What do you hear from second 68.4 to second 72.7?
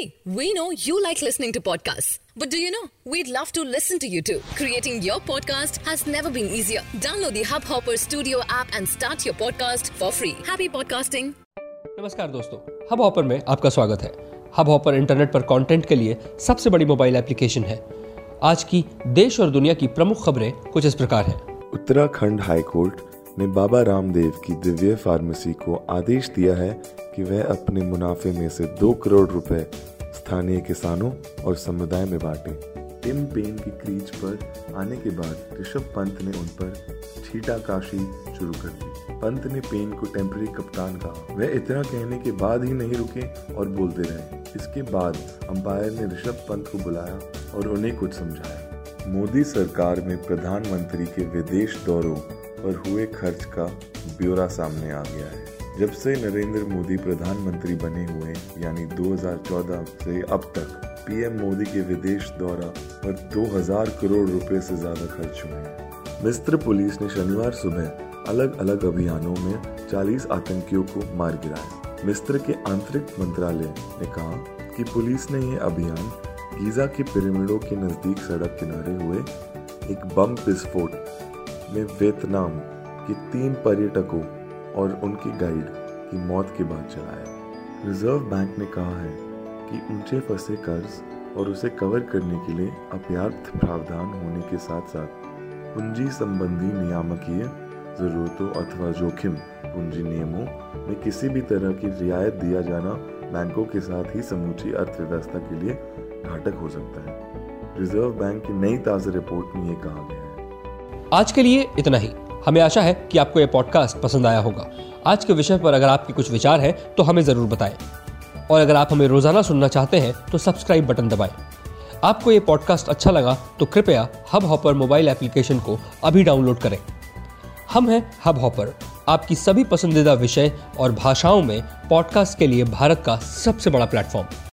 अलग अभियानों में 40 आतंकियों को मार गिराया। मिस्र के